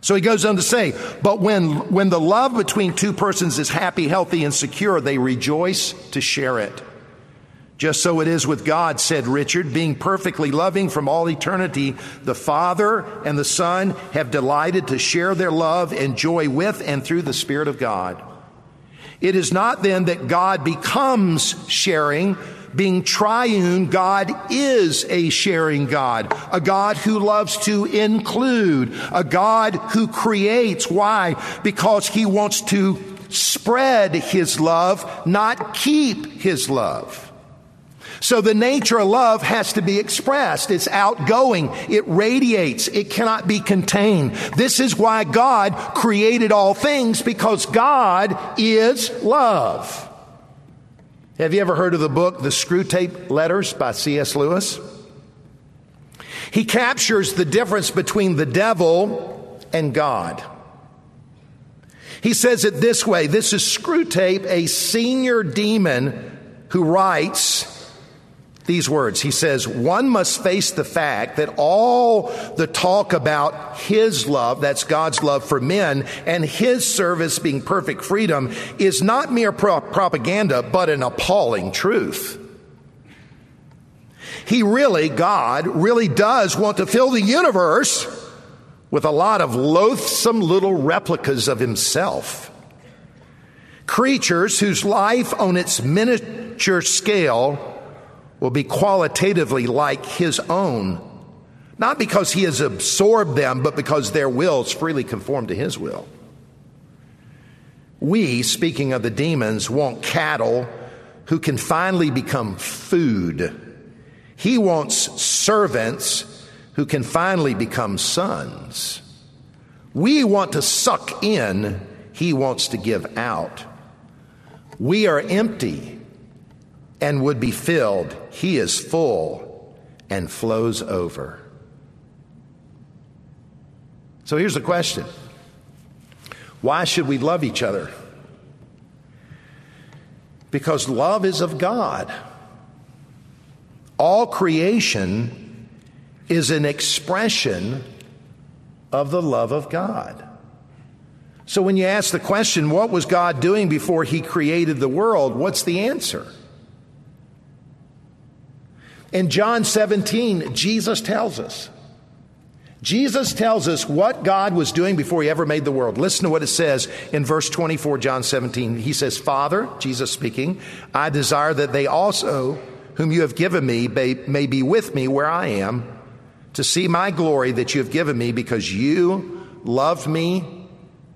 So 0.00 0.14
he 0.14 0.22
goes 0.22 0.44
on 0.44 0.56
to 0.56 0.62
say, 0.62 0.94
but 1.22 1.40
when, 1.40 1.92
when 1.92 2.08
the 2.08 2.20
love 2.20 2.56
between 2.56 2.94
two 2.94 3.12
persons 3.12 3.58
is 3.58 3.68
happy, 3.68 4.08
healthy, 4.08 4.44
and 4.44 4.54
secure, 4.54 5.00
they 5.00 5.18
rejoice 5.18 5.92
to 6.12 6.22
share 6.22 6.58
it. 6.58 6.82
Just 7.80 8.02
so 8.02 8.20
it 8.20 8.28
is 8.28 8.46
with 8.46 8.66
God, 8.66 9.00
said 9.00 9.26
Richard, 9.26 9.72
being 9.72 9.94
perfectly 9.94 10.50
loving 10.50 10.90
from 10.90 11.08
all 11.08 11.30
eternity, 11.30 11.96
the 12.22 12.34
Father 12.34 13.06
and 13.24 13.38
the 13.38 13.44
Son 13.44 13.92
have 14.12 14.30
delighted 14.30 14.88
to 14.88 14.98
share 14.98 15.34
their 15.34 15.50
love 15.50 15.94
and 15.94 16.14
joy 16.14 16.50
with 16.50 16.86
and 16.86 17.02
through 17.02 17.22
the 17.22 17.32
Spirit 17.32 17.68
of 17.68 17.78
God. 17.78 18.22
It 19.22 19.34
is 19.34 19.50
not 19.50 19.82
then 19.82 20.04
that 20.04 20.28
God 20.28 20.62
becomes 20.62 21.54
sharing, 21.70 22.36
being 22.76 23.02
triune, 23.02 23.86
God 23.86 24.30
is 24.52 25.06
a 25.06 25.30
sharing 25.30 25.86
God, 25.86 26.36
a 26.52 26.60
God 26.60 26.98
who 26.98 27.18
loves 27.18 27.56
to 27.64 27.86
include, 27.86 28.92
a 29.10 29.24
God 29.24 29.76
who 29.76 30.06
creates. 30.06 30.90
Why? 30.90 31.42
Because 31.64 32.08
he 32.08 32.26
wants 32.26 32.60
to 32.60 33.02
spread 33.30 34.14
his 34.14 34.60
love, 34.60 35.26
not 35.26 35.72
keep 35.72 36.26
his 36.26 36.68
love. 36.68 37.29
So 38.20 38.42
the 38.42 38.54
nature 38.54 39.00
of 39.00 39.08
love 39.08 39.42
has 39.42 39.72
to 39.72 39.82
be 39.82 39.98
expressed. 39.98 40.70
It's 40.70 40.86
outgoing. 40.88 41.70
It 41.88 42.06
radiates. 42.06 42.86
It 42.88 43.10
cannot 43.10 43.48
be 43.48 43.60
contained. 43.60 44.32
This 44.56 44.78
is 44.78 44.94
why 44.94 45.24
God 45.24 45.74
created 45.94 46.52
all 46.52 46.74
things 46.74 47.22
because 47.22 47.64
God 47.66 48.38
is 48.58 49.10
love. 49.22 50.06
Have 51.38 51.54
you 51.54 51.62
ever 51.62 51.74
heard 51.74 51.94
of 51.94 52.00
the 52.00 52.10
book, 52.10 52.42
The 52.42 52.50
Screwtape 52.50 53.30
Letters 53.30 53.72
by 53.72 53.92
C.S. 53.92 54.36
Lewis? 54.36 54.78
He 56.50 56.66
captures 56.66 57.32
the 57.32 57.46
difference 57.46 57.90
between 57.90 58.36
the 58.36 58.44
devil 58.44 59.58
and 59.72 59.94
God. 59.94 60.42
He 62.22 62.34
says 62.34 62.66
it 62.66 62.74
this 62.74 63.06
way. 63.06 63.26
This 63.26 63.54
is 63.54 63.62
Screwtape, 63.62 64.44
a 64.44 64.66
senior 64.66 65.42
demon 65.42 66.36
who 66.68 66.84
writes, 66.84 67.59
these 68.70 68.88
words. 68.88 69.20
He 69.20 69.32
says, 69.32 69.66
one 69.66 70.08
must 70.08 70.44
face 70.44 70.70
the 70.70 70.84
fact 70.84 71.38
that 71.38 71.54
all 71.56 72.28
the 72.56 72.68
talk 72.68 73.12
about 73.12 73.78
his 73.80 74.28
love, 74.28 74.60
that's 74.60 74.84
God's 74.84 75.24
love 75.24 75.44
for 75.44 75.60
men, 75.60 76.06
and 76.24 76.44
his 76.44 76.86
service 76.86 77.40
being 77.40 77.62
perfect 77.62 78.04
freedom 78.04 78.54
is 78.78 79.02
not 79.02 79.32
mere 79.32 79.50
pro- 79.50 79.80
propaganda, 79.80 80.62
but 80.62 80.88
an 80.88 81.02
appalling 81.02 81.72
truth. 81.72 82.38
He 84.46 84.62
really, 84.62 85.08
God, 85.08 85.66
really 85.66 86.06
does 86.06 86.56
want 86.56 86.76
to 86.76 86.86
fill 86.86 87.10
the 87.10 87.20
universe 87.20 88.06
with 88.88 89.04
a 89.04 89.10
lot 89.10 89.40
of 89.40 89.56
loathsome 89.56 90.40
little 90.40 90.74
replicas 90.74 91.48
of 91.48 91.58
himself. 91.58 92.52
Creatures 93.88 94.60
whose 94.60 94.84
life 94.84 95.34
on 95.40 95.56
its 95.56 95.82
miniature 95.82 96.82
scale 96.82 97.69
will 98.40 98.50
be 98.50 98.64
qualitatively 98.64 99.66
like 99.66 100.04
his 100.04 100.40
own, 100.40 101.00
not 101.78 101.98
because 101.98 102.32
he 102.32 102.42
has 102.44 102.60
absorbed 102.60 103.36
them, 103.36 103.62
but 103.62 103.76
because 103.76 104.12
their 104.12 104.28
wills 104.28 104.72
freely 104.72 105.04
conform 105.04 105.46
to 105.46 105.54
his 105.54 105.78
will. 105.78 106.08
We, 108.00 108.42
speaking 108.42 108.94
of 108.94 109.02
the 109.02 109.10
demons, 109.10 109.68
want 109.68 110.02
cattle 110.02 110.66
who 111.26 111.38
can 111.38 111.58
finally 111.58 112.10
become 112.10 112.56
food. 112.56 113.54
He 114.36 114.56
wants 114.56 114.96
servants 115.20 116.24
who 116.74 116.86
can 116.86 117.02
finally 117.02 117.54
become 117.54 117.98
sons. 117.98 119.02
We 119.92 120.24
want 120.24 120.52
to 120.52 120.62
suck 120.62 121.22
in, 121.22 121.80
he 122.12 122.32
wants 122.32 122.68
to 122.68 122.78
give 122.78 123.18
out. 123.18 123.64
We 124.78 125.06
are 125.06 125.20
empty 125.20 126.00
and 127.00 127.22
would 127.22 127.38
be 127.38 127.50
filled. 127.50 128.16
He 128.30 128.58
is 128.58 128.78
full 128.78 129.76
and 130.08 130.30
flows 130.30 130.82
over. 130.82 131.38
So 134.24 134.36
here's 134.36 134.54
the 134.54 134.60
question 134.60 135.04
Why 136.60 136.84
should 136.84 137.08
we 137.08 137.18
love 137.18 137.44
each 137.44 137.62
other? 137.62 137.90
Because 140.50 140.88
love 140.88 141.24
is 141.24 141.40
of 141.40 141.58
God. 141.58 142.12
All 143.98 144.26
creation 144.26 145.68
is 146.28 146.50
an 146.50 146.64
expression 146.64 147.84
of 148.92 149.10
the 149.10 149.22
love 149.22 149.52
of 149.52 149.68
God. 149.68 150.26
So 151.46 151.62
when 151.62 151.76
you 151.76 151.84
ask 151.84 152.12
the 152.12 152.20
question, 152.20 152.70
what 152.70 152.90
was 152.90 153.06
God 153.06 153.40
doing 153.40 153.68
before 153.68 154.04
he 154.04 154.20
created 154.20 154.78
the 154.78 154.88
world? 154.88 155.34
What's 155.34 155.64
the 155.64 155.80
answer? 155.80 156.26
In 159.12 159.28
John 159.28 159.64
17, 159.64 160.54
Jesus 160.54 161.00
tells 161.00 161.40
us. 161.40 161.68
Jesus 162.82 163.34
tells 163.34 163.68
us 163.68 163.86
what 163.86 164.24
God 164.24 164.54
was 164.54 164.72
doing 164.72 164.96
before 164.96 165.22
he 165.22 165.28
ever 165.28 165.44
made 165.44 165.66
the 165.66 165.72
world. 165.72 165.98
Listen 165.98 166.24
to 166.24 166.30
what 166.30 166.42
it 166.42 166.46
says 166.46 166.88
in 167.12 167.26
verse 167.26 167.50
24, 167.50 167.98
John 167.98 168.22
17. 168.22 168.78
He 168.78 168.94
says, 168.94 169.18
Father, 169.18 169.68
Jesus 169.78 170.10
speaking, 170.10 170.60
I 170.94 171.10
desire 171.10 171.52
that 171.52 171.72
they 171.72 171.86
also, 171.86 172.54
whom 172.94 173.12
you 173.12 173.20
have 173.20 173.34
given 173.34 173.66
me, 173.66 173.86
may 173.88 174.46
be 174.46 174.62
with 174.62 174.94
me 174.94 175.08
where 175.08 175.28
I 175.28 175.48
am, 175.48 175.98
to 176.54 176.64
see 176.64 176.88
my 176.88 177.10
glory 177.10 177.52
that 177.52 177.74
you 177.74 177.82
have 177.82 177.92
given 177.92 178.16
me 178.16 178.32
because 178.32 178.72
you 178.72 179.46
loved 179.64 180.06
me 180.06 180.68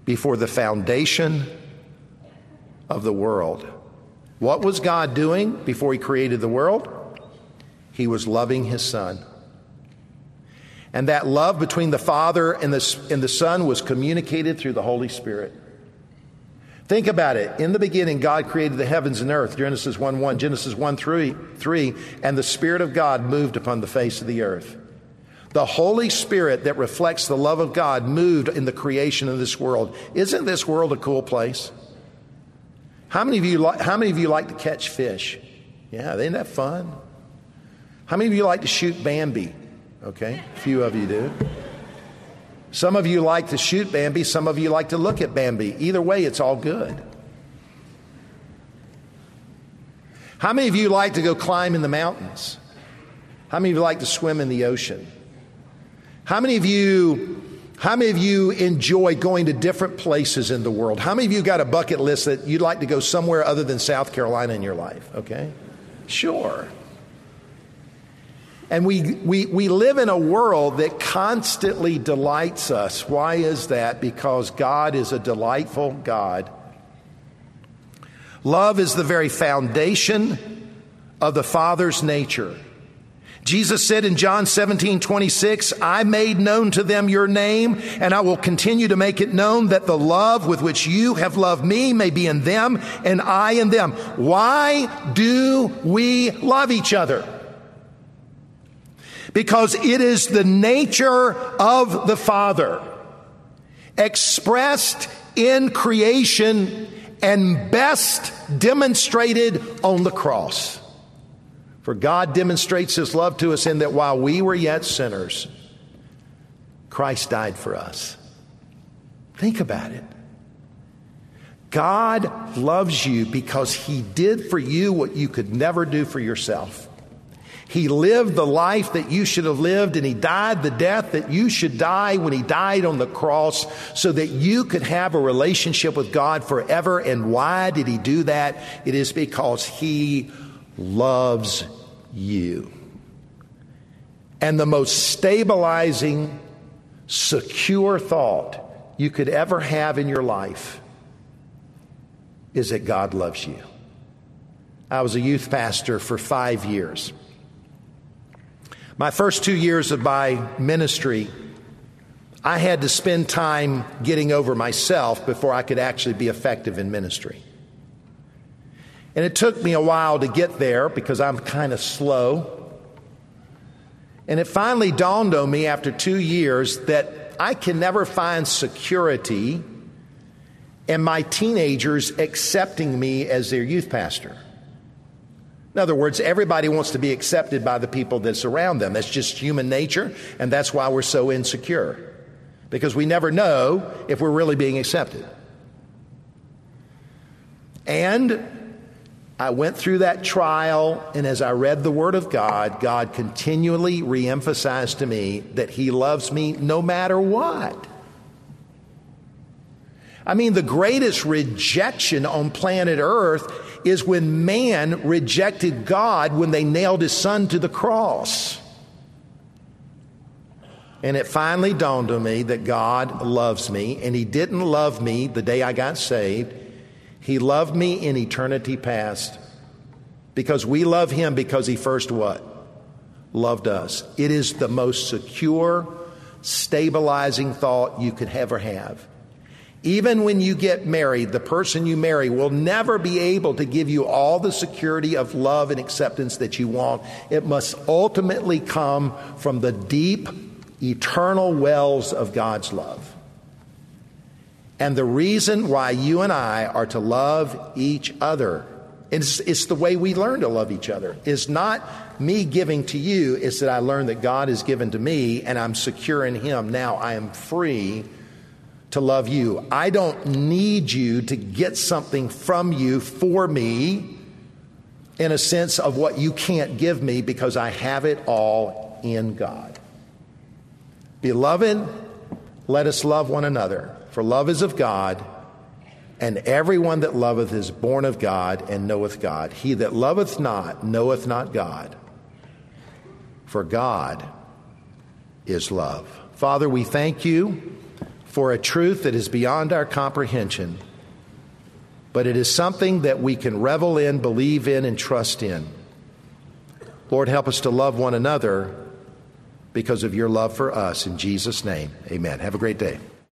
before 0.05 0.37
the 0.37 0.47
foundation 0.47 1.45
of 2.91 3.05
the 3.05 3.13
world. 3.13 3.67
What 4.39 4.63
was 4.63 4.81
God 4.81 5.15
doing 5.15 5.65
before 5.65 5.95
He 5.95 5.99
created 5.99 6.43
the 6.43 6.49
world? 6.49 6.89
He 7.95 8.07
was 8.07 8.27
loving 8.27 8.65
His 8.65 8.83
Son. 8.83 9.25
And 10.93 11.09
that 11.09 11.27
love 11.27 11.59
between 11.59 11.91
the 11.91 11.99
Father 11.99 12.53
and 12.53 12.73
the, 12.75 13.01
and 13.11 13.23
the 13.23 13.29
Son 13.29 13.67
was 13.67 13.81
communicated 13.81 14.59
through 14.59 14.75
the 14.75 14.83
Holy 14.83 15.09
Spirit. 15.09 15.53
Think 16.87 17.07
about 17.07 17.37
it. 17.37 17.59
In 17.61 17.73
the 17.73 17.79
beginning, 17.79 18.21
God 18.21 18.49
created 18.49 18.77
the 18.77 18.85
heavens 18.85 19.21
and 19.21 19.31
earth. 19.31 19.57
Genesis 19.57 19.99
1 19.99 20.21
1, 20.21 20.39
Genesis 20.39 20.75
1 20.75 20.97
3, 20.97 21.35
3, 21.57 21.95
and 22.23 22.37
the 22.37 22.43
Spirit 22.43 22.83
of 22.83 22.93
God 22.93 23.23
moved 23.23 23.57
upon 23.57 23.81
the 23.81 23.87
face 23.87 24.21
of 24.21 24.27
the 24.27 24.43
earth. 24.43 24.77
The 25.51 25.65
Holy 25.65 26.11
Spirit 26.11 26.65
that 26.65 26.77
reflects 26.77 27.29
the 27.29 27.37
love 27.37 27.61
of 27.61 27.73
God 27.73 28.07
moved 28.07 28.49
in 28.49 28.65
the 28.65 28.73
creation 28.73 29.29
of 29.29 29.39
this 29.39 29.59
world. 29.59 29.97
Isn't 30.13 30.45
this 30.45 30.67
world 30.67 30.93
a 30.93 30.97
cool 30.97 31.23
place? 31.23 31.71
How 33.09 33.23
many 33.23 33.39
of 33.39 33.45
you 33.45 33.59
like, 33.59 33.81
how 33.81 33.97
many 33.97 34.11
of 34.11 34.19
you 34.19 34.27
like 34.27 34.49
to 34.49 34.55
catch 34.55 34.89
fish? 34.89 35.39
Yeah, 35.93 36.17
isn't 36.17 36.33
that 36.33 36.49
fun? 36.49 36.93
How 38.07 38.17
many 38.17 38.29
of 38.29 38.35
you 38.35 38.45
like 38.45 38.63
to 38.63 38.67
shoot 38.67 39.03
Bambi? 39.03 39.55
Okay, 40.03 40.43
a 40.55 40.59
few 40.61 40.83
of 40.83 40.95
you 40.95 41.07
do. 41.07 41.33
Some 42.73 42.97
of 42.97 43.07
you 43.07 43.21
like 43.21 43.51
to 43.51 43.59
shoot 43.59 43.91
Bambi, 43.91 44.25
some 44.25 44.49
of 44.49 44.59
you 44.59 44.69
like 44.69 44.91
to 44.91 44.99
look 44.99 45.21
at 45.21 45.35
Bambi. 45.35 45.77
Either 45.79 46.03
way, 46.03 46.25
it's 46.25 46.41
all 46.41 46.57
good. 46.57 47.01
How 50.39 50.53
many 50.53 50.69
of 50.69 50.77
you 50.77 50.89
like 50.89 51.15
to 51.15 51.23
go 51.23 51.35
climb 51.35 51.75
in 51.75 51.83
the 51.83 51.89
mountains? 51.89 52.59
How 53.49 53.61
many 53.61 53.71
of 53.71 53.77
you 53.77 53.81
like 53.81 54.01
to 54.01 54.07
swim 54.07 54.41
in 54.41 54.49
the 54.49 54.65
ocean? 54.65 55.07
How 56.25 56.41
many 56.41 56.57
of 56.57 56.67
you 56.67 57.43
how 57.79 57.97
many 57.97 58.11
of 58.11 58.19
you 58.19 58.51
enjoy 58.51 59.15
going 59.15 59.47
to 59.47 59.53
different 59.53 59.99
places 59.99 60.51
in 60.51 60.63
the 60.63 60.71
world? 60.71 61.01
How 61.01 61.15
many 61.15 61.27
of 61.27 61.33
you 61.33 61.43
got 61.43 61.61
a 61.61 61.65
bucket 61.65 62.01
list 62.01 62.27
that 62.27 62.47
you'd 62.47 62.61
like 62.61 62.81
to 62.81 62.87
go 62.87 63.01
somewhere 63.01 63.45
other 63.45 63.65
than 63.65 63.79
South 63.79 64.13
Carolina 64.13 64.55
in 64.55 64.63
your 64.63 64.75
life? 64.75 65.09
Okay? 65.15 65.53
Sure. 66.07 66.69
And 68.71 68.87
we, 68.87 69.15
we, 69.15 69.47
we 69.47 69.69
live 69.69 69.99
in 69.99 70.09
a 70.09 70.19
world 70.19 70.79
that 70.79 70.99
constantly 70.99 71.99
delights 71.99 72.71
us. 72.71 73.09
Why 73.09 73.37
is 73.37 73.69
that? 73.69 74.01
Because 74.01 74.51
God 74.51 74.95
is 74.95 75.13
a 75.13 75.19
delightful 75.19 75.93
God. 75.93 76.51
Love 78.43 78.79
is 78.79 78.95
the 78.95 79.05
very 79.05 79.29
foundation 79.29 80.71
of 81.21 81.35
the 81.35 81.43
Father's 81.43 82.03
nature. 82.03 82.57
Jesus 83.45 83.87
said 83.87 84.07
in 84.07 84.17
John 84.17 84.47
17, 84.47 85.01
26, 85.01 85.75
I 85.83 86.05
made 86.05 86.39
known 86.39 86.71
to 86.73 86.83
them 86.83 87.11
your 87.11 87.29
name, 87.29 87.79
and 88.01 88.15
I 88.15 88.21
will 88.21 88.39
continue 88.39 88.89
to 88.89 88.97
make 88.97 89.21
it 89.21 89.35
known 89.35 89.69
that 89.69 89.87
the 89.87 89.99
love 89.99 90.47
with 90.47 90.63
which 90.63 90.87
you 90.87 91.15
have 91.15 91.37
loved 91.37 91.63
me 91.63 91.93
may 91.93 92.09
be 92.09 92.27
in 92.27 92.43
them 92.43 92.81
and 93.05 93.21
I 93.21 93.53
in 93.53 93.69
them. 93.69 93.93
Why 94.17 94.87
do 95.13 95.67
we 95.85 96.31
love 96.31 96.71
each 96.71 96.95
other? 96.95 97.34
Because 99.33 99.75
it 99.75 100.01
is 100.01 100.27
the 100.27 100.45
nature 100.45 101.35
of 101.35 102.07
the 102.07 102.17
Father 102.17 102.83
expressed 103.97 105.09
in 105.37 105.71
creation 105.71 106.89
and 107.23 107.71
best 107.71 108.33
demonstrated 108.59 109.63
on 109.83 110.03
the 110.03 110.11
cross. 110.11 110.81
For 111.83 111.95
God 111.95 112.35
demonstrates 112.35 112.95
his 112.95 113.15
love 113.15 113.37
to 113.39 113.53
us 113.53 113.67
in 113.67 113.79
that 113.79 113.93
while 113.93 114.19
we 114.19 114.43
were 114.43 114.55
yet 114.55 114.85
sinners, 114.85 115.49
Christ 116.91 117.31
died 117.31 117.57
for 117.57 117.77
us. 117.77 118.17
Think 119.35 119.61
about 119.61 119.93
it. 119.93 120.05
God 121.71 122.57
loves 122.57 123.05
you 123.05 123.27
because 123.27 123.75
he 123.75 124.01
did 124.01 124.49
for 124.49 124.59
you 124.59 124.93
what 124.93 125.17
you 125.17 125.29
could 125.29 125.55
never 125.55 125.85
do 125.85 126.05
for 126.05 126.21
yourself. 126.21 126.89
He 127.69 127.89
lived 127.89 128.35
the 128.35 128.47
life 128.47 128.93
that 128.93 129.11
you 129.11 129.25
should 129.25 129.47
have 129.47 129.59
lived, 129.59 129.97
and 129.97 130.05
He 130.05 130.15
died 130.15 130.63
the 130.63 130.71
death 130.71 131.13
that 131.13 131.31
you 131.31 131.49
should 131.49 131.79
die 131.79 132.17
when 132.17 132.33
He 132.33 132.43
died 132.43 132.85
on 132.85 132.99
the 132.99 133.07
cross 133.07 133.67
so 133.99 134.13
that 134.13 134.27
you 134.27 134.65
could 134.65 134.83
have 134.83 135.15
a 135.15 135.21
relationship 135.21 135.97
with 135.97 136.13
God 136.13 136.45
forever. 136.45 136.99
And 136.99 137.33
why 137.33 137.71
did 137.71 137.87
He 137.87 137.99
do 137.99 138.25
that? 138.25 138.59
It 138.85 138.95
is 138.95 139.13
because 139.13 139.67
He 139.67 140.31
loves 140.77 141.65
you. 142.13 142.71
And 144.41 144.61
the 144.61 144.67
most 144.67 145.09
stabilizing, 145.09 146.39
secure 147.07 147.99
thought 147.99 148.61
you 148.99 149.11
could 149.11 149.29
ever 149.29 149.61
have 149.61 149.99
in 149.99 150.09
your 150.09 150.23
life 150.23 150.81
is 152.53 152.71
that 152.71 152.85
God 152.85 153.15
loves 153.15 153.47
you. 153.47 153.59
I 154.91 155.01
was 155.01 155.17
a 155.17 155.21
youth 155.21 155.51
pastor 155.51 155.99
for 155.99 156.19
five 156.19 156.65
years. 156.65 157.13
My 158.97 159.11
first 159.11 159.43
two 159.43 159.55
years 159.55 159.91
of 159.91 160.03
my 160.03 160.49
ministry, 160.59 161.29
I 162.45 162.59
had 162.59 162.83
to 162.83 162.89
spend 162.89 163.29
time 163.29 163.85
getting 164.05 164.31
over 164.31 164.55
myself 164.55 165.27
before 165.27 165.53
I 165.53 165.63
could 165.63 165.81
actually 165.81 166.15
be 166.15 166.29
effective 166.29 166.79
in 166.79 166.93
ministry. 166.93 167.43
And 169.17 169.25
it 169.25 169.35
took 169.35 169.61
me 169.61 169.73
a 169.73 169.81
while 169.81 170.21
to 170.21 170.29
get 170.29 170.61
there 170.61 170.89
because 170.89 171.21
I'm 171.21 171.39
kind 171.39 171.73
of 171.73 171.81
slow. 171.81 172.73
And 174.29 174.39
it 174.39 174.47
finally 174.47 174.93
dawned 174.93 175.35
on 175.35 175.51
me 175.51 175.67
after 175.67 175.91
two 175.91 176.19
years 176.19 176.79
that 176.81 177.35
I 177.41 177.55
can 177.55 177.81
never 177.81 178.05
find 178.05 178.47
security 178.47 179.61
in 180.87 181.03
my 181.03 181.23
teenagers 181.23 182.17
accepting 182.19 182.99
me 182.99 183.27
as 183.27 183.51
their 183.51 183.65
youth 183.65 183.89
pastor. 183.91 184.37
In 185.75 185.81
other 185.81 185.95
words, 185.95 186.21
everybody 186.21 186.69
wants 186.69 186.93
to 186.93 186.99
be 186.99 187.11
accepted 187.11 187.65
by 187.65 187.79
the 187.79 187.89
people 187.89 188.21
that 188.21 188.37
surround 188.37 188.81
them. 188.81 188.93
That's 188.93 189.11
just 189.11 189.39
human 189.39 189.69
nature, 189.69 190.15
and 190.39 190.53
that's 190.53 190.73
why 190.73 190.89
we're 190.89 191.03
so 191.03 191.33
insecure. 191.33 192.15
Because 192.71 192.95
we 192.95 193.07
never 193.07 193.33
know 193.33 193.93
if 194.09 194.21
we're 194.21 194.31
really 194.31 194.55
being 194.55 194.79
accepted. 194.79 195.27
And 197.87 198.79
I 199.39 199.51
went 199.51 199.77
through 199.77 199.99
that 199.99 200.23
trial, 200.23 201.05
and 201.13 201.27
as 201.27 201.43
I 201.43 201.53
read 201.53 201.83
the 201.83 201.91
Word 201.91 202.15
of 202.15 202.31
God, 202.31 202.79
God 202.79 203.13
continually 203.13 204.01
reemphasized 204.01 204.99
to 204.99 205.07
me 205.07 205.41
that 205.55 205.71
He 205.71 205.91
loves 205.91 206.31
me 206.31 206.53
no 206.53 206.83
matter 206.83 207.21
what. 207.21 207.89
I 210.27 210.35
mean, 210.35 210.55
the 210.55 210.63
greatest 210.63 211.25
rejection 211.25 212.25
on 212.25 212.51
planet 212.51 212.99
Earth 213.01 213.53
is 213.85 214.05
when 214.05 214.45
man 214.45 215.07
rejected 215.07 215.85
God 215.85 216.33
when 216.33 216.51
they 216.51 216.65
nailed 216.65 217.03
his 217.03 217.13
son 217.13 217.49
to 217.49 217.59
the 217.59 217.69
cross. 217.69 218.59
And 221.03 221.19
it 221.19 221.27
finally 221.27 221.75
dawned 221.75 222.11
on 222.11 222.23
me 222.23 222.45
that 222.45 222.65
God 222.65 223.21
loves 223.21 223.69
me, 223.69 224.03
and 224.03 224.17
He 224.17 224.25
didn't 224.25 224.63
love 224.63 225.03
me 225.03 225.27
the 225.27 225.43
day 225.43 225.63
I 225.63 225.75
got 225.75 225.99
saved. 225.99 226.55
He 227.21 227.39
loved 227.39 227.77
me 227.77 228.07
in 228.07 228.17
eternity 228.17 228.79
past 228.79 229.39
because 230.35 230.67
we 230.67 230.85
love 230.85 231.11
him 231.11 231.35
because 231.35 231.67
he 231.67 231.77
first 231.77 232.11
what? 232.11 232.43
Loved 233.33 233.67
us. 233.67 234.05
It 234.17 234.31
is 234.31 234.55
the 234.55 234.69
most 234.69 235.09
secure, 235.09 235.87
stabilizing 236.43 237.55
thought 237.55 238.01
you 238.01 238.13
could 238.13 238.29
ever 238.29 238.59
have. 238.59 239.07
Even 239.85 240.25
when 240.25 240.41
you 240.41 240.55
get 240.55 240.87
married, 240.87 241.31
the 241.31 241.41
person 241.41 241.85
you 241.85 241.95
marry 241.95 242.31
will 242.31 242.49
never 242.49 242.99
be 242.99 243.19
able 243.19 243.55
to 243.57 243.67
give 243.67 243.91
you 243.91 244.07
all 244.07 244.39
the 244.41 244.51
security 244.51 245.15
of 245.15 245.35
love 245.35 245.71
and 245.71 245.79
acceptance 245.79 246.39
that 246.39 246.59
you 246.59 246.67
want. 246.67 247.03
It 247.29 247.45
must 247.45 247.75
ultimately 247.87 248.61
come 248.61 249.15
from 249.37 249.61
the 249.61 249.73
deep, 249.73 250.27
eternal 250.83 251.53
wells 251.53 252.15
of 252.15 252.33
God's 252.33 252.73
love. 252.73 253.15
And 254.79 254.97
the 254.97 255.05
reason 255.05 255.69
why 255.69 255.91
you 255.91 256.23
and 256.23 256.33
I 256.33 256.65
are 256.65 256.87
to 256.87 256.99
love 256.99 257.73
each 257.77 258.15
other, 258.23 258.65
it's, 259.11 259.39
it's 259.41 259.67
the 259.67 259.75
way 259.75 259.97
we 259.97 260.15
learn 260.15 260.41
to 260.41 260.49
love 260.49 260.73
each 260.73 260.89
other, 260.89 261.19
is 261.27 261.47
not 261.51 262.19
me 262.19 262.47
giving 262.47 262.85
to 262.87 262.97
you, 262.97 263.35
it's 263.35 263.61
that 263.61 263.69
I 263.69 263.81
learn 263.81 264.07
that 264.07 264.23
God 264.23 264.49
has 264.49 264.63
given 264.63 264.93
to 264.93 264.99
me 264.99 265.43
and 265.43 265.59
I'm 265.59 265.75
secure 265.75 266.25
in 266.25 266.37
Him. 266.37 266.71
Now 266.71 266.97
I 266.97 267.15
am 267.15 267.31
free 267.33 268.05
to 268.95 269.01
love 269.01 269.27
you. 269.27 269.67
I 269.73 269.91
don't 269.91 270.25
need 270.25 270.93
you 270.93 271.21
to 271.23 271.35
get 271.35 271.77
something 271.77 272.29
from 272.29 272.73
you 272.73 273.01
for 273.01 273.49
me 273.49 274.17
in 275.19 275.33
a 275.33 275.39
sense 275.39 275.81
of 275.81 275.97
what 275.97 276.17
you 276.17 276.33
can't 276.33 276.79
give 276.79 277.03
me 277.03 277.21
because 277.21 277.57
I 277.57 277.71
have 277.71 278.05
it 278.05 278.21
all 278.27 279.01
in 279.03 279.35
God. 279.35 279.81
Beloved, 281.23 281.89
let 282.69 282.87
us 282.87 283.05
love 283.05 283.31
one 283.31 283.45
another, 283.45 283.97
for 284.11 284.23
love 284.23 284.49
is 284.49 284.63
of 284.63 284.77
God, 284.77 285.25
and 286.21 286.39
everyone 286.39 287.01
that 287.01 287.17
loveth 287.17 287.53
is 287.53 287.73
born 287.73 288.05
of 288.05 288.21
God 288.21 288.71
and 288.71 288.87
knoweth 288.87 289.21
God. 289.21 289.53
He 289.53 289.75
that 289.75 289.93
loveth 289.93 290.39
not 290.39 290.87
knoweth 290.87 291.27
not 291.27 291.53
God, 291.53 291.97
for 293.45 293.65
God 293.65 294.25
is 295.47 295.73
love. 295.73 296.09
Father, 296.35 296.69
we 296.69 296.85
thank 296.85 297.25
you 297.25 297.81
for 298.35 298.51
a 298.51 298.59
truth 298.59 299.05
that 299.05 299.15
is 299.15 299.29
beyond 299.29 299.73
our 299.73 299.87
comprehension, 299.87 300.77
but 302.13 302.27
it 302.27 302.37
is 302.37 302.53
something 302.53 303.03
that 303.03 303.23
we 303.23 303.37
can 303.37 303.61
revel 303.61 303.97
in, 303.97 304.19
believe 304.19 304.67
in, 304.67 304.85
and 304.85 304.99
trust 304.99 305.41
in. 305.41 305.65
Lord, 307.13 307.29
help 307.29 307.47
us 307.47 307.61
to 307.61 307.71
love 307.71 307.97
one 307.97 308.13
another 308.13 308.75
because 309.73 310.03
of 310.03 310.17
your 310.17 310.29
love 310.29 310.57
for 310.57 310.75
us. 310.75 311.07
In 311.07 311.17
Jesus' 311.17 311.65
name, 311.65 311.93
amen. 312.11 312.41
Have 312.41 312.57
a 312.57 312.59
great 312.59 312.77
day. 312.77 312.99